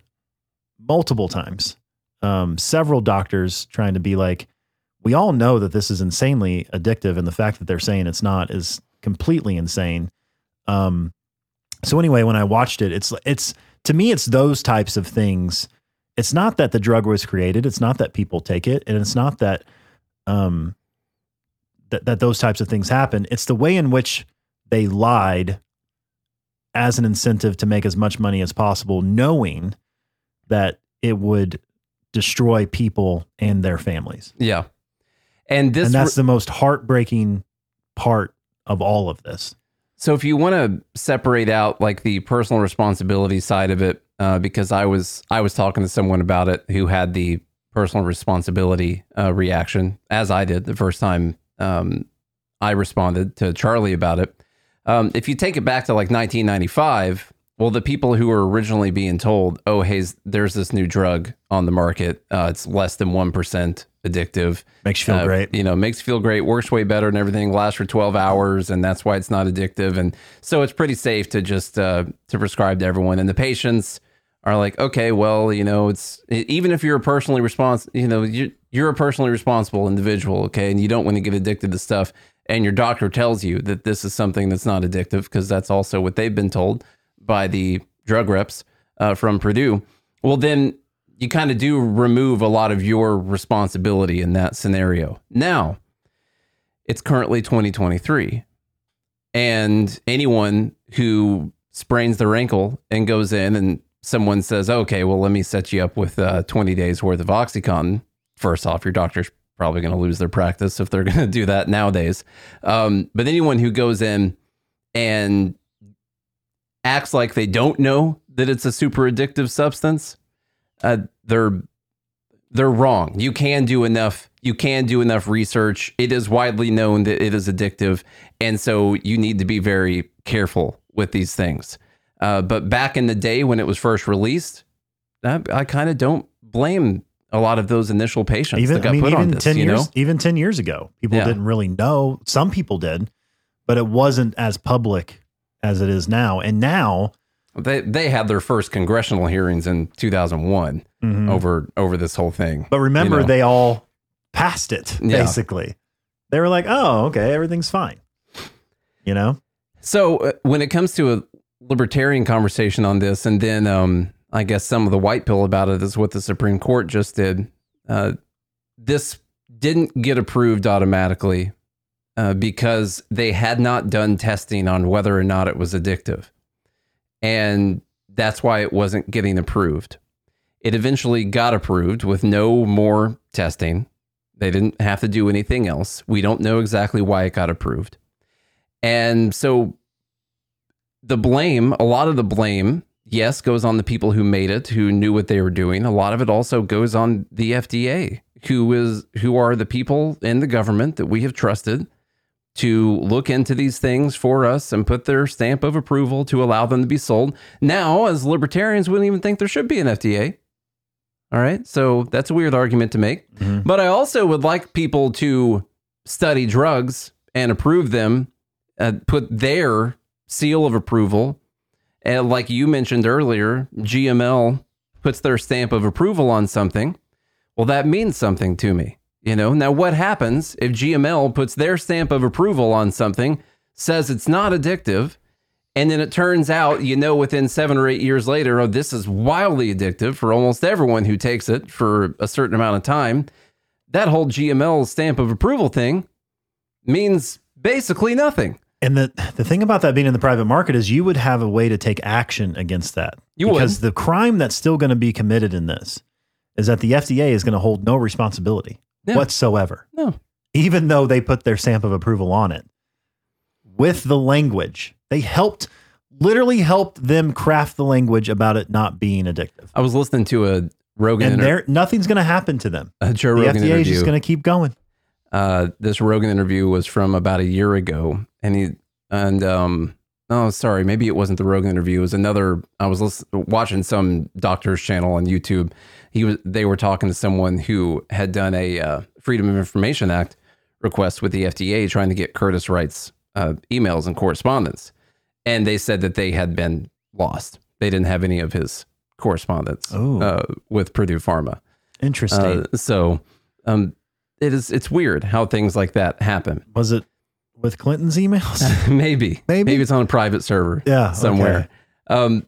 [0.79, 1.77] multiple times.
[2.21, 4.47] Um, several doctors trying to be like,
[5.03, 8.21] we all know that this is insanely addictive, and the fact that they're saying it's
[8.21, 10.11] not is completely insane.
[10.67, 11.13] Um,
[11.83, 13.53] so anyway, when I watched it, it's it's
[13.85, 15.67] to me, it's those types of things.
[16.17, 17.65] It's not that the drug was created.
[17.65, 19.63] It's not that people take it, and it's not that
[20.27, 20.75] um,
[21.91, 23.27] that, that those types of things happen.
[23.31, 24.25] It's the way in which
[24.69, 25.59] they lied
[26.73, 29.75] as an incentive to make as much money as possible, knowing
[30.47, 31.59] that it would
[32.13, 34.33] destroy people and their families.
[34.37, 34.65] Yeah.
[35.47, 37.43] And this and that's the most heartbreaking
[37.95, 38.33] part
[38.65, 39.55] of all of this.
[39.97, 44.39] So if you want to separate out like the personal responsibility side of it, uh,
[44.39, 47.39] because I was I was talking to someone about it who had the
[47.73, 52.05] personal responsibility uh, reaction, as I did the first time um,
[52.59, 54.35] I responded to Charlie about it.
[54.85, 58.89] Um, if you take it back to like 1995, well, the people who were originally
[58.89, 62.23] being told, "Oh, hey, there's this new drug on the market.
[62.31, 65.53] Uh, it's less than one percent addictive." Makes you feel Uh, great.
[65.53, 68.71] You know, makes you feel great, works way better and everything, lasts for 12 hours,
[68.71, 69.95] and that's why it's not addictive.
[69.97, 73.19] And so it's pretty safe to just uh, to prescribe to everyone.
[73.19, 73.99] And the patients
[74.43, 78.49] are like, okay, well, you know, it's even if you're personally responsible, you know, you're,
[78.71, 82.13] you're a personally responsible individual, okay, and you don't want to get addicted to stuff,
[82.47, 86.01] and your doctor tells you that this is something that's not addictive because that's also
[86.01, 86.83] what they've been told
[87.19, 88.63] by the drug reps
[88.97, 89.81] uh, from Purdue.
[90.23, 90.77] Well, then
[91.17, 95.21] you kind of do remove a lot of your responsibility in that scenario.
[95.29, 95.77] Now,
[96.85, 98.43] it's currently 2023,
[99.33, 105.31] and anyone who sprains their ankle and goes in and someone says, okay, well, let
[105.31, 108.01] me set you up with uh, 20 days worth of Oxycontin.
[108.41, 111.45] First off, your doctor's probably going to lose their practice if they're going to do
[111.45, 112.23] that nowadays.
[112.63, 114.35] Um, but anyone who goes in
[114.95, 115.55] and
[116.83, 120.17] acts like they don't know that it's a super addictive substance,
[120.83, 121.61] uh, they're
[122.53, 123.17] they're wrong.
[123.17, 124.29] You can do enough.
[124.41, 125.93] You can do enough research.
[125.97, 128.03] It is widely known that it is addictive,
[128.41, 131.77] and so you need to be very careful with these things.
[132.19, 134.63] Uh, but back in the day when it was first released,
[135.23, 138.89] I, I kind of don't blame a lot of those initial patients even that got
[138.89, 139.43] I mean, put on this.
[139.43, 139.91] ten you years, know?
[139.95, 141.25] even ten years ago, people Yeah.
[141.25, 142.19] didn't really know.
[142.25, 143.09] Some people did,
[143.67, 145.23] but it wasn't as public
[145.63, 146.39] as it is now.
[146.39, 147.11] And now,
[147.55, 151.29] They they had their first congressional hearings in 2001 Mhm.
[151.29, 152.67] over over this whole thing.
[152.69, 153.27] but remember, you know.
[153.27, 153.87] they all
[154.33, 154.97] passed it.
[155.01, 155.17] Yeah.
[155.21, 155.75] Basically,
[156.31, 157.97] they were like, "Oh, okay, everything's fine."
[159.03, 159.37] You know,
[159.79, 161.23] So uh, when it comes to a
[161.59, 165.69] libertarian conversation on this, and then um, I guess some of the white pill about
[165.69, 167.51] it is what the Supreme Court just did.
[167.87, 168.13] Uh,
[168.77, 169.19] this
[169.59, 171.51] didn't get approved automatically
[172.15, 176.29] uh, because they had not done testing on whether or not it was addictive,
[177.21, 177.81] and
[178.13, 179.97] that's why it wasn't getting approved.
[180.61, 183.87] It eventually got approved with no more testing.
[184.37, 186.03] They didn't have to do anything else.
[186.07, 187.97] We don't know exactly why it got approved.
[188.83, 189.77] And so
[191.03, 194.69] the blame, a lot of the blame, yes, goes on the people who made it,
[194.69, 195.85] who knew what they were doing.
[195.85, 200.17] A lot of it also goes on the FDA, who is who are the people
[200.23, 201.85] in the government that we have trusted
[202.55, 206.65] to look into these things for us and put their stamp of approval to allow
[206.65, 207.35] them to be sold.
[207.61, 210.37] Now, as libertarians, we wouldn't even think there should be an FDA.
[211.31, 211.65] All right.
[211.65, 213.33] So that's a weird argument to make.
[213.35, 213.63] Mhm.
[213.63, 215.65] But I also would like people to
[216.05, 218.27] study drugs and approve them,
[218.77, 219.95] uh, put their
[220.27, 221.39] seal of approval.
[222.03, 224.63] And like you mentioned earlier, GML
[225.01, 226.97] puts their stamp of approval on something.
[227.55, 228.97] Well, that means something to me.
[229.21, 233.41] You know, now what happens if GML puts their stamp of approval on something,
[233.73, 235.17] says it's not addictive,
[235.75, 238.91] and then it turns out, you know, within seven or eight years later, oh, this
[238.91, 243.27] is wildly addictive for almost everyone who takes it for a certain amount of time.
[243.91, 246.07] That whole GML stamp of approval thing
[246.83, 248.59] means basically nothing.
[248.83, 251.41] And the the thing about that being in the private market is you would have
[251.41, 253.15] a way to take action against that.
[253.35, 253.53] You would.
[253.53, 256.01] because the crime that's still going to be committed in this
[256.57, 260.15] is that the FDA is going to hold no responsibility whatsoever, No.
[260.53, 262.65] even though they put their stamp of approval on it.
[263.77, 265.67] With the language, they helped
[266.19, 269.69] literally helped them craft the language about it not being addictive.
[269.73, 272.91] I was listening to a Rogan And inter- there nothing's going to happen to them.
[273.01, 274.75] a Joe The Rogan FDA is just going to keep going.
[275.31, 278.69] Uh, this Rogan interview was from about a year ago, and he
[279.09, 279.95] and um
[280.29, 283.83] oh sorry maybe it wasn't the Rogan interview it was another I was listen, watching
[283.83, 285.73] some doctor's channel on YouTube
[286.11, 290.09] he was they were talking to someone who had done a uh, Freedom of Information
[290.09, 290.37] Act
[290.79, 294.93] request with the FDA trying to get Curtis Wright's uh, emails and correspondence
[295.45, 298.85] and they said that they had been lost they didn't have any of his
[299.17, 300.21] correspondence Oh.
[300.21, 301.59] uh, with Purdue Pharma
[302.01, 302.61] Interesting.
[302.73, 303.19] uh, so
[303.65, 303.93] um,
[304.41, 306.65] it is it's weird how things like that happen.
[306.75, 307.03] was it
[307.55, 308.59] with Clinton's emails?
[308.89, 309.63] maybe, Maybe?
[309.71, 311.69] Maybe it's on a private server yeah, somewhere.
[312.09, 312.23] okay.
[312.23, 312.45] Um,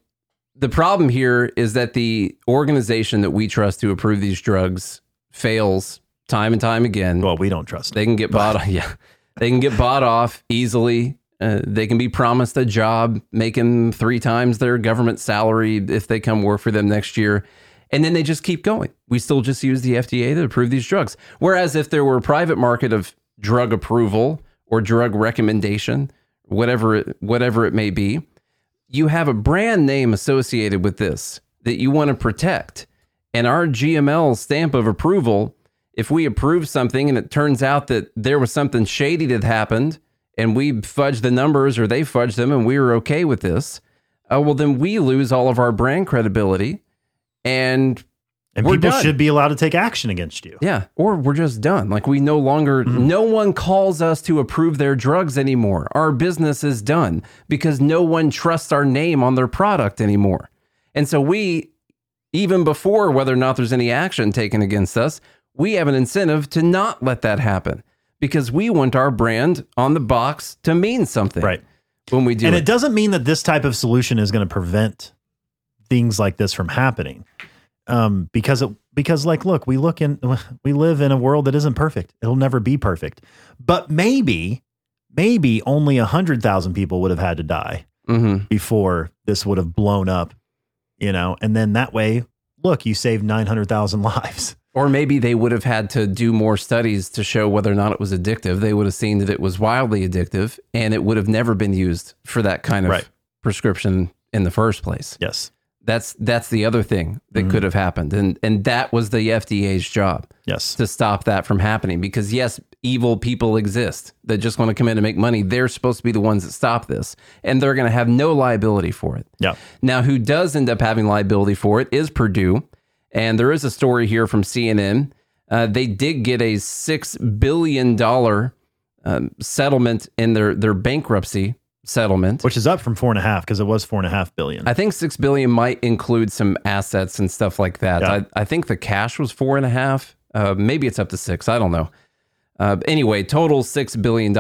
[0.55, 5.01] the problem here is that the organization that we trust to approve these drugs
[5.31, 7.21] fails time and time again.
[7.21, 7.93] Well, we don't trust.
[7.93, 8.67] they can get bought.
[8.67, 8.91] Yeah,
[9.37, 11.17] they can get bought off easily.
[11.41, 16.19] Uh, they can be promised a job making three times their government salary if they
[16.19, 17.43] come work for them next year.
[17.93, 18.91] And then they just keep going.
[19.07, 21.15] We still just use the FDA to approve these drugs.
[21.39, 26.09] Whereas if there were a private market of drug approval or drug recommendation,
[26.43, 28.21] whatever it, whatever it may be,
[28.87, 32.87] you have a brand name associated with this that you want to protect.
[33.33, 35.55] And our GML stamp of approval,
[35.93, 39.99] if we approve something and it turns out that there was something shady that happened
[40.37, 43.81] and we fudged the numbers or they fudged them and we were okay with this,
[44.31, 46.82] uh, well, then we lose all of our brand credibility.
[47.45, 48.03] And
[48.55, 49.01] And We're people done.
[49.03, 50.57] should be allowed to take action against you.
[50.61, 51.89] yeah, or we're just done.
[51.89, 53.07] Like we no longer, mm-hmm.
[53.07, 55.87] no one calls us to approve their drugs anymore.
[55.93, 60.49] Our business is done because no one trusts our name on their product anymore.
[60.93, 61.71] And so we,
[62.31, 65.19] even before whether or not there's any action taken against us,
[65.55, 67.83] we have an incentive to not let that happen
[68.19, 71.43] because we want our brand on the box to mean something.
[71.43, 71.63] Right.
[72.09, 72.59] When we do and it.
[72.59, 75.13] it doesn't mean that this type of solution is going to prevent
[75.89, 77.25] things like this from happening.
[77.87, 80.19] Um, because it, because like, look, we look in,
[80.63, 82.13] we live in a world that isn't perfect.
[82.21, 83.21] It'll never be perfect,
[83.59, 84.63] but maybe,
[85.15, 88.47] maybe only a hundred thousand people would have had to die Mhm.
[88.49, 90.33] before this would have blown up,
[90.97, 92.23] you know, and then that way,
[92.63, 94.55] look, you saved 900,000 lives.
[94.73, 97.91] Or maybe they would have had to do more studies to show whether or not
[97.91, 98.59] it was addictive.
[98.59, 101.73] They would have seen that it was wildly addictive and it would have never been
[101.73, 103.07] used for that kind of Right.
[103.43, 105.15] prescription in the first place.
[105.19, 105.51] Yes.
[105.85, 107.49] That's that's the other thing that Mhm.
[107.51, 108.13] could have happened.
[108.13, 110.75] And and that was the FDA's job Yes.
[110.75, 114.87] to stop that from happening because yes, evil people exist that just want to come
[114.87, 115.41] in and make money.
[115.41, 118.31] They're supposed to be the ones that stop this and they're going to have no
[118.33, 119.27] liability for it.
[119.39, 119.55] Yeah.
[119.81, 122.63] Now, who does end up having liability for it is Purdue.
[123.11, 125.11] And there is a story here from CNN.
[125.51, 128.01] Uh, they did get a $6 billion
[129.05, 132.43] um, settlement in their, their bankruptcy settlement.
[132.43, 134.35] Which is up from four and a half because it was four and a half
[134.35, 134.67] billion.
[134.67, 138.01] I think 6 billion might include some assets and stuff like that.
[138.01, 138.11] Yeah.
[138.35, 140.15] I, I think the cash was four and a half.
[140.33, 141.47] Uh, maybe it's up to six.
[141.49, 141.89] I don't know.
[142.59, 144.35] Uh, anyway, total $6 billion.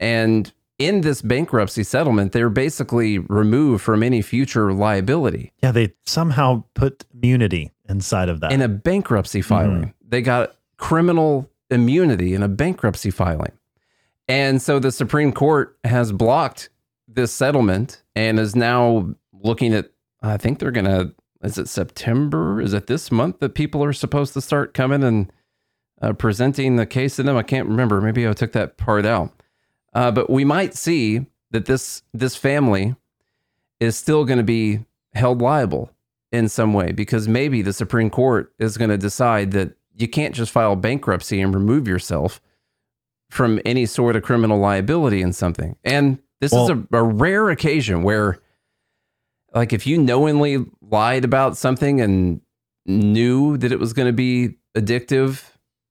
[0.00, 5.52] And in this bankruptcy settlement, they're basically removed from any future liability.
[5.62, 5.70] yeah.
[5.72, 8.52] They somehow put immunity inside of that.
[8.52, 9.92] in a bankruptcy filing.
[10.06, 13.52] They got criminal immunity in a bankruptcy filing.
[14.28, 16.70] And so the Supreme Court has blocked
[17.06, 19.90] this settlement and is now looking at,
[20.22, 22.60] I think they're going to, is it September?
[22.60, 25.32] Is it this month that people are supposed to start coming and
[26.00, 27.36] uh, presenting the case to them?
[27.36, 28.00] I can't remember.
[28.00, 29.30] Maybe I took that part out.
[29.92, 32.96] Uh, but we might see that this this family
[33.78, 34.80] is still going to be
[35.12, 35.90] held liable
[36.32, 40.34] in some way because maybe the Supreme Court is going to decide that you can't
[40.34, 42.40] just file bankruptcy and remove yourself
[43.30, 45.76] from any sort of criminal liability in something.
[45.84, 48.38] And this is a, a rare occasion where,
[49.54, 52.40] like, if you knowingly lied about something and
[52.86, 55.42] knew that it was going to be addictive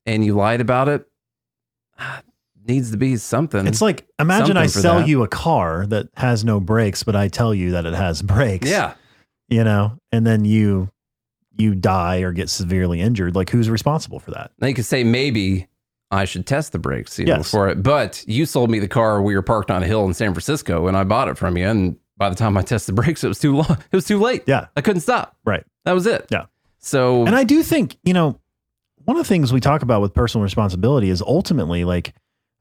[0.06, 1.06] and you lied about it,
[1.98, 2.22] ah,
[2.68, 3.68] needs to be something.
[3.68, 5.08] it's like imagine I something sell that.
[5.08, 8.70] you a car that has no brakes, but I tell you that it has brakes.
[8.70, 8.94] yeah.
[9.50, 10.90] You know, and then you
[11.56, 13.36] you die or get severely injured.
[13.36, 14.52] Like who's responsible for that?
[14.60, 15.68] Now you could say maybe
[16.14, 17.50] I should test the brakes you know, Yes.
[17.52, 17.82] for it.
[17.84, 19.22] But you sold me the car.
[19.22, 21.68] We were parked on a hill in San Francisco, and I bought it from you.
[21.68, 23.78] And by the time I tested the brakes, it was too long.
[23.92, 24.44] It was too late.
[24.46, 24.68] Yeah.
[24.76, 25.36] I couldn't stop.
[25.46, 25.66] Right.
[25.86, 26.28] That was it.
[26.32, 26.46] Yeah.
[26.80, 28.40] So And I do think, you know,
[29.06, 32.14] one of the things we talk about with personal responsibility is ultimately like,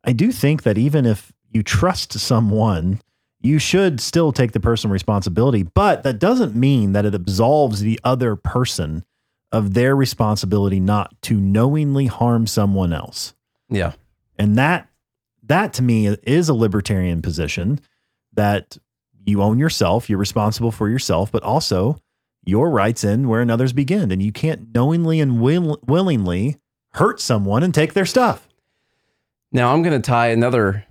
[0.04, 3.00] I do think that even if you trust someone,
[3.42, 8.00] you should still take the personal responsibility, but that doesn't mean that it absolves the
[8.04, 9.04] other person
[9.52, 13.34] of their responsibility not to knowingly harm someone else.
[13.72, 13.92] Yeah,
[14.38, 14.88] And that
[15.44, 17.80] that to me is a libertarian position
[18.35, 18.78] that
[19.24, 21.98] you own yourself, you're responsible for yourself, but also
[22.44, 24.11] your rights end where another's begin.
[24.11, 26.58] And you can't knowingly and will, willingly
[26.94, 28.48] hurt someone and take their stuff.
[29.52, 30.87] Now I'm going to tie another,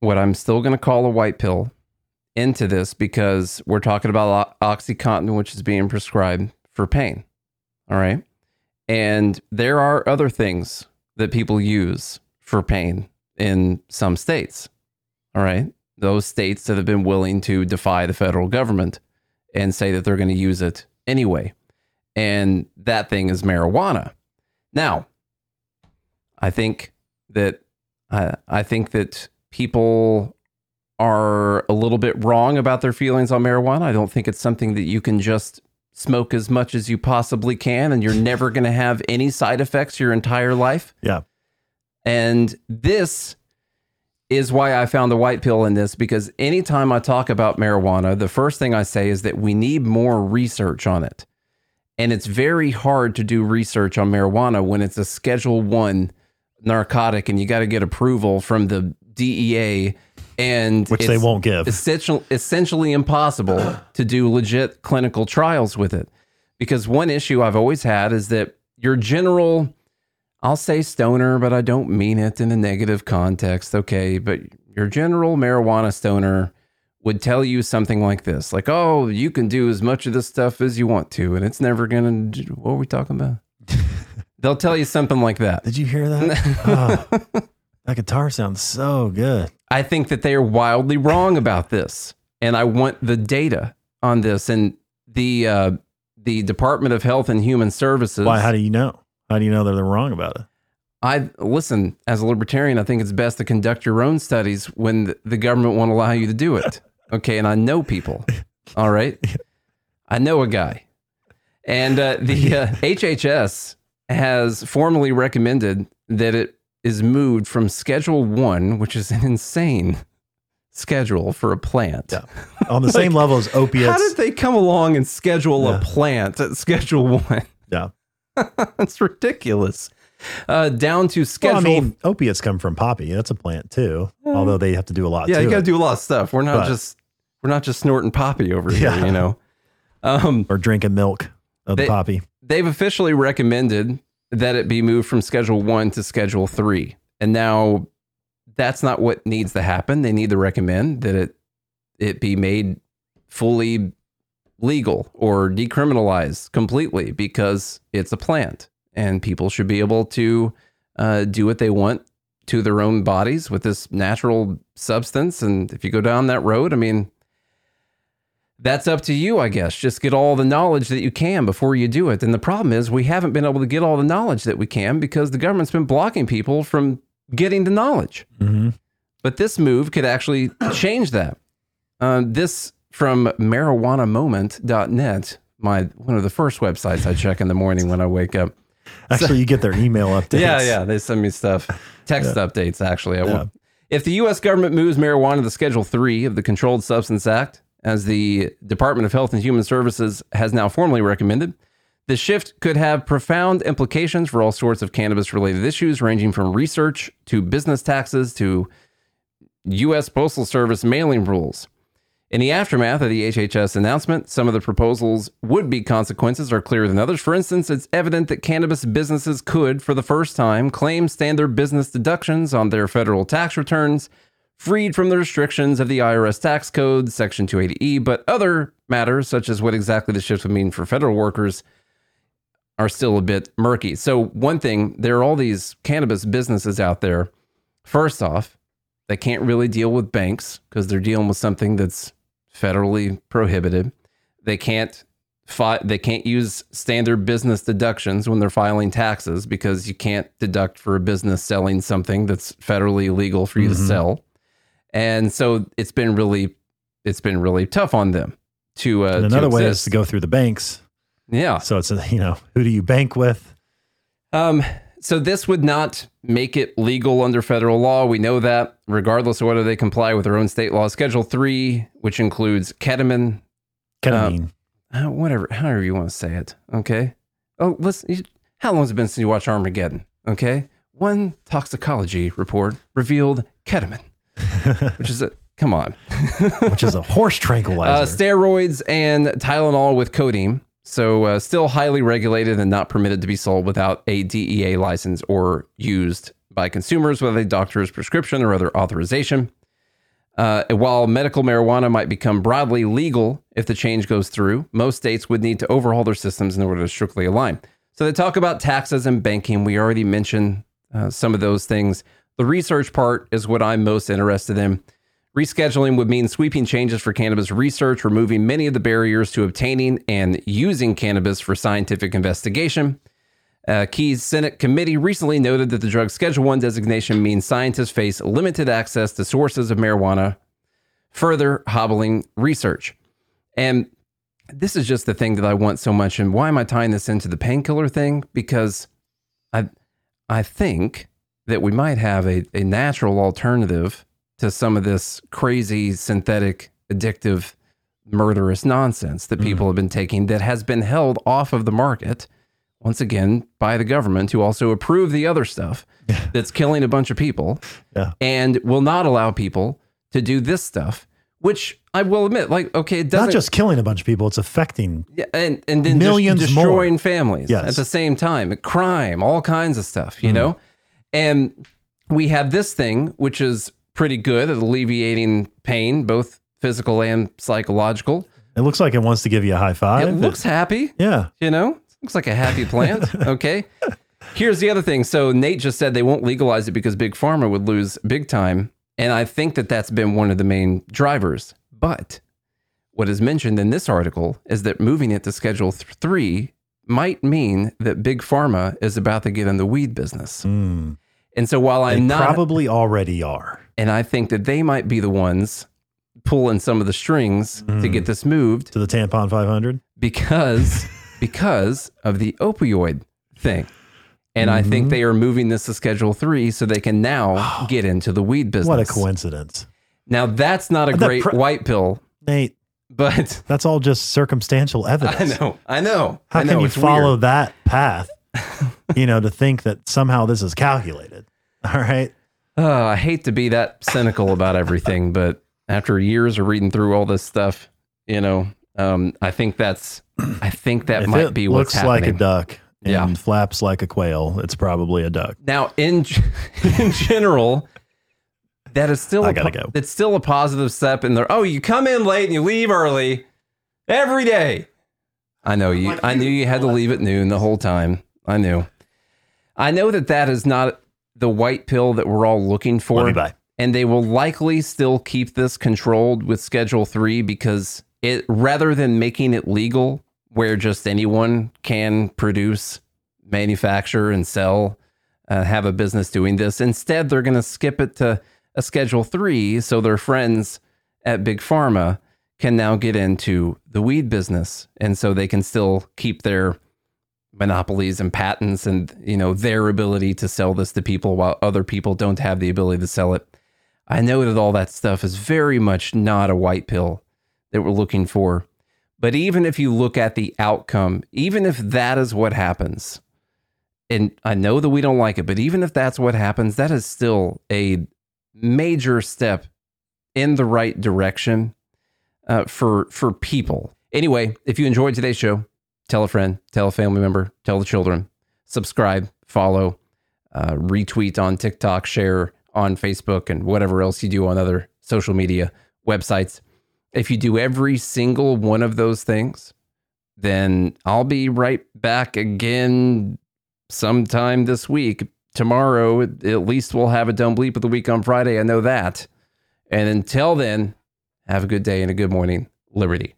[0.00, 1.72] what I'm still going to call a white pill,
[2.36, 7.24] into this because we're talking about OxyContin, which is being prescribed for pain.
[7.90, 8.22] All right.
[8.86, 10.86] And there are other things
[11.18, 14.68] that people use for pain in some states.
[15.34, 15.72] All right.
[15.98, 19.00] Those states that have been willing to defy the federal government
[19.54, 21.52] and say that they're going to use it anyway.
[22.16, 24.12] And that thing is marijuana.
[24.72, 25.06] Now,
[26.38, 26.92] I think
[27.30, 27.60] that
[28.10, 30.36] I I think that people
[30.98, 33.82] are a little bit wrong about their feelings on marijuana.
[33.82, 35.62] I don't think it's something that you can just
[35.98, 39.60] smoke as much as you possibly can and you're never going to have any side
[39.60, 40.94] effects your entire life.
[41.02, 41.22] Yeah.
[42.04, 43.34] And this
[44.30, 48.16] is why I found the white pill in this because anytime I talk about marijuana,
[48.16, 51.26] the first thing I say is that we need more research on it.
[51.96, 56.12] And it's very hard to do research on marijuana when it's a schedule 1
[56.62, 59.96] narcotic and you got to get approval from the DEA
[60.38, 61.66] and Which they won't give.
[61.66, 66.08] essential, essentially impossible to do legit clinical trials with it.
[66.58, 69.74] Because one issue I've always had is that your general,
[70.42, 73.74] I'll say stoner, but I don't mean it in a negative context.
[73.74, 74.18] Okay.
[74.18, 74.40] But
[74.74, 76.52] your general marijuana stoner
[77.02, 80.26] would tell you something like this like, oh, you can do as much of this
[80.26, 82.42] stuff as you want to, and it's never going to.
[82.54, 83.38] What are we talking about?
[84.40, 85.64] They'll tell you something like that.
[85.64, 86.58] Did you hear that?
[86.64, 87.40] Oh,
[87.84, 89.50] that guitar sounds so good.
[89.70, 94.22] I think that they are wildly wrong about this, and I want the data on
[94.22, 94.48] this.
[94.48, 95.70] And the uh,
[96.16, 98.24] the Department of Health and Human Services.
[98.24, 98.40] Why?
[98.40, 99.00] How do you know?
[99.28, 100.46] How do you know that they're wrong about it?
[101.02, 102.78] I listen as a libertarian.
[102.78, 106.10] I think it's best to conduct your own studies when the, the government won't allow
[106.10, 106.80] you to do it.
[107.10, 108.22] Okay, and I know people.
[108.76, 109.18] All right,
[110.10, 110.84] I know a guy,
[111.64, 113.76] and uh, the uh, HHS
[114.10, 119.98] has formally recommended that it is moved from Schedule One, which is an insane
[120.70, 122.10] schedule for a plant.
[122.12, 122.24] Yeah.
[122.70, 123.90] On the same level as opiates.
[123.90, 125.78] How did they come along and schedule Yeah.
[125.78, 127.42] a plant at Schedule One?
[127.72, 127.88] yeah.
[128.76, 129.90] That's ridiculous.
[130.48, 131.58] Uh, down to Well, schedule.
[131.58, 133.12] I mean, opiates come from poppy.
[133.12, 134.10] That's a plant too.
[134.24, 135.28] Although they have to do a lot.
[135.28, 136.32] yeah, you got to do a lot of stuff.
[136.32, 136.96] We're not But- just
[137.42, 139.36] we're not just snorting poppy over here, you know.
[140.02, 141.30] Um, or drinking milk
[141.66, 142.22] of They- the poppy.
[142.42, 143.98] they've officially recommended
[144.30, 147.86] that it be moved from Schedule One to Schedule Three, and now
[148.56, 150.02] that's not what needs to happen.
[150.02, 151.36] They need to recommend that it
[151.98, 152.80] it be made
[153.28, 153.92] fully
[154.60, 160.52] legal or decriminalized completely because it's a plant and people should be able to
[160.98, 162.02] uh, do what they want
[162.46, 165.42] to their own bodies with this natural substance.
[165.42, 167.10] And if you go down that road, I mean,
[168.60, 169.76] that's up to you, I guess.
[169.76, 172.22] Just get all the knowledge that you can before you do it.
[172.22, 174.66] And the problem is, we haven't been able to get all the knowledge that we
[174.66, 177.00] can because the government's been blocking people from
[177.34, 178.26] getting the knowledge.
[178.40, 178.70] hmm
[179.22, 181.38] But this move could actually change that.
[182.00, 187.88] Uh, this from marijuanamoment.net, my one of the first websites I check in the morning
[187.88, 188.52] when I wake up.
[189.10, 190.40] Actually, you get their email updates.
[190.40, 191.68] Yeah, yeah, they send me stuff,
[192.06, 192.84] text updates.
[192.84, 193.44] Actually, I Yeah.
[193.90, 194.38] If the U.S.
[194.40, 199.12] government moves marijuana to Schedule Three of the Controlled Substance Act, as the Department of
[199.12, 201.54] Health and Human Services has now formally recommended,
[202.06, 207.10] the shift could have profound implications for all sorts of cannabis-related issues, ranging from research
[207.26, 208.68] to business taxes to
[209.64, 210.08] U.S.
[210.08, 211.68] Postal Service mailing rules.
[212.30, 216.60] In the aftermath of the HHS announcement, some of the proposals would be consequences are
[216.60, 217.22] clearer than others.
[217.22, 221.90] For instance, it's evident that cannabis businesses could, for the first time, claim standard business
[221.90, 224.10] deductions on their federal tax returns,
[224.58, 229.48] freed from the restrictions of the IRS tax code, Section 280E, but other matters, such
[229.48, 231.62] as what exactly the shift would mean for federal workers,
[232.78, 233.94] are still a bit murky.
[233.94, 237.30] So, one thing, there are all these cannabis businesses out there.
[237.84, 238.56] First off,
[239.08, 242.12] they can't really deal with banks because they're dealing with something that's
[242.54, 243.90] federally prohibited.
[244.44, 245.02] They can't
[245.46, 250.78] fi- they can't use standard business deductions when they're filing taxes because you can't deduct
[250.78, 253.86] for a business selling something that's federally illegal for you to Mhm.
[253.88, 254.24] sell.
[254.92, 256.54] And so it's been really
[257.04, 258.36] it's been really tough on them
[258.76, 260.82] to uh And to another way is to go through the banks.
[261.30, 261.58] Yeah.
[261.58, 263.54] So it's a, you know who do you bank with?
[264.32, 264.62] Um,
[265.00, 268.04] so this would not make it legal under federal law.
[268.04, 270.88] We know that, regardless of whether they comply with their own state law.
[270.88, 273.40] Schedule three, which includes ketamine,
[274.02, 274.50] Ketamine.
[274.92, 276.56] uh, whatever, however you want to say it.
[276.74, 277.14] Okay.
[277.58, 278.12] Oh, listen.
[278.12, 278.24] you-
[278.58, 280.04] How long has it been since you watched Armageddon?
[280.26, 280.68] Okay.
[280.92, 284.00] One toxicology report revealed ketamine,
[284.98, 285.94] which is a come on.
[286.70, 288.16] which is a horse Uh, tranquilizer.
[288.24, 290.60] steroids and Tylenol with codeine.
[290.84, 295.22] So, uh, still highly regulated and not permitted to be sold without a DEA license
[295.28, 299.50] or used by consumers with a doctor's prescription or other authorization.
[300.38, 305.28] Uh, while medical marijuana might become broadly legal if the change goes through, most states
[305.28, 307.60] would need to overhaul their systems in order to strictly align.
[307.92, 309.64] So, they talk about taxes and banking.
[309.64, 310.62] We already mentioned
[310.94, 312.02] uh, some of those things.
[312.38, 314.80] The research part is what I'm most interested in.
[315.36, 320.02] Rescheduling would mean sweeping changes for cannabis research, removing many of the barriers to obtaining
[320.08, 323.00] and using cannabis for scientific investigation.
[323.66, 328.20] A key Senate committee recently noted that the drug Schedule 1 designation means scientists face
[328.20, 330.36] limited access to sources of marijuana,
[331.10, 332.96] further hobbling research.
[333.56, 333.90] And
[334.48, 336.20] this is just the thing that I want so much.
[336.20, 338.22] And why am I tying this into the painkiller thing?
[338.32, 338.86] Because
[339.52, 339.68] I,
[340.28, 341.08] I think
[341.48, 344.04] that we might have a, a natural alternative
[344.38, 347.54] to some of this crazy synthetic addictive
[348.10, 352.26] murderous nonsense that people have been taking that has been held off of the market
[352.80, 355.84] once again by the government to also approve the other stuff
[356.32, 357.58] that's killing a bunch of people
[357.94, 358.12] Yeah.
[358.20, 359.78] and will not allow people
[360.12, 361.06] to do this stuff
[361.40, 364.26] which I will admit like okay it doesn't Not just killing a bunch of people;
[364.26, 365.04] it's affecting.
[365.14, 366.64] yeah, and and then Millions just more.
[366.64, 367.68] destroying families Yes.
[367.68, 370.34] at the same time, crime, all kinds of stuff, you Mhm.
[370.34, 370.56] know.
[371.12, 371.66] And
[372.08, 378.26] we have this thing which is pretty good at alleviating pain, both physical and psychological.
[378.56, 380.08] It looks like it wants to give you a high five.
[380.08, 381.28] it looks happy, yeah.
[381.40, 381.78] you know.
[382.02, 383.14] Looks like a happy plant.
[383.26, 383.64] okay.
[384.34, 385.04] Here's the other thing.
[385.04, 388.70] So Nate just said they won't legalize it because big pharma would lose big time,
[388.96, 391.54] and I think that that's been one of the main drivers.
[391.72, 392.20] But
[392.92, 396.52] what is mentioned in this article is that moving it to Schedule 3
[396.88, 400.44] might mean that Big Pharma is about to get in the weed business.
[400.44, 400.96] Mm.
[401.36, 403.60] And so while I'm not, probably already are.
[403.76, 405.66] and I think that they might be the ones
[406.24, 409.80] pulling some of the strings to get this moved To the tampon 500.
[409.98, 410.86] because
[411.20, 413.02] because of the opioid
[413.38, 413.66] thing.
[414.34, 417.84] And I think they are moving this to Schedule 3 so they can now get
[417.84, 418.68] into the weed business.
[418.68, 419.66] What a coincidence.
[420.06, 422.56] Now that's not a The great pr- white pill, Nate,
[422.90, 425.34] but that's all just circumstantial evidence.
[425.34, 426.20] I know, I know.
[426.30, 427.20] How I know, can you follow weird.
[427.22, 428.08] that path,
[428.96, 431.26] you know, to think that somehow this is calculated?
[431.64, 432.12] All right.
[432.56, 436.94] Uh, I hate to be that cynical about everything, but after years of reading through
[436.94, 437.70] all this stuff,
[438.06, 440.02] you know, um, I think that's,
[440.40, 443.14] I think that if might be what's looks like a duck and Yeah.
[443.14, 445.36] flaps like a quail, it's probably a duck.
[445.46, 446.04] Now, in
[446.78, 447.68] in general,
[448.78, 449.70] that is still I a gotta po- go.
[449.74, 451.30] It's still a positive step in there.
[451.30, 453.26] Oh, you come in late and you leave early
[453.88, 454.68] every day.
[455.42, 455.98] I know you.
[456.02, 458.02] I knew you had to leave at noon the whole time.
[458.26, 458.66] I knew.
[459.56, 460.80] I know that that is not
[461.16, 462.98] the white pill that we're all looking for.
[463.00, 463.34] Love you, bye.
[463.58, 468.98] and they will likely still keep this controlled with Schedule 3 because it rather than
[469.00, 472.80] making it legal where just anyone can produce,
[473.24, 474.78] manufacture and sell
[475.28, 478.20] uh, have a business doing this, instead they're going to skip it to
[478.58, 480.58] a Schedule 3 so their friends
[481.04, 481.98] at Big Pharma
[482.40, 486.58] can now get into the weed business and so they can still keep their
[487.32, 491.62] monopolies and patents and you know their ability to sell this to people while other
[491.62, 493.26] people don't have the ability to sell it.
[493.86, 497.02] I know that all that stuff is very much not a white pill
[497.52, 498.46] that we're looking for.
[498.98, 503.00] But even if you look at the outcome, even if that is what happens,
[503.88, 506.72] and I know that we don't like it, but even if that's what happens, that
[506.72, 507.86] is still a
[508.40, 509.46] major step
[510.14, 511.54] in the right direction
[512.26, 513.72] uh, for for people.
[513.92, 515.44] Anyway, if you enjoyed today's show,
[515.88, 518.08] tell a friend, tell a family member, tell the children,
[518.44, 519.78] subscribe, follow,
[520.32, 525.14] uh, retweet on TikTok, share on Facebook, and whatever else you do on other social
[525.14, 525.52] media
[525.86, 526.40] websites.
[526.92, 529.54] If you do every single one of those things,
[530.16, 533.18] then I'll be right back again
[533.70, 535.06] sometime this week.
[535.34, 538.40] Tomorrow, at least we'll have a dumb bleep of the week on Friday.
[538.40, 539.06] I know that.
[539.70, 540.74] And until then,
[541.26, 542.48] have a good day and a good morning.
[542.72, 543.14] Liberty.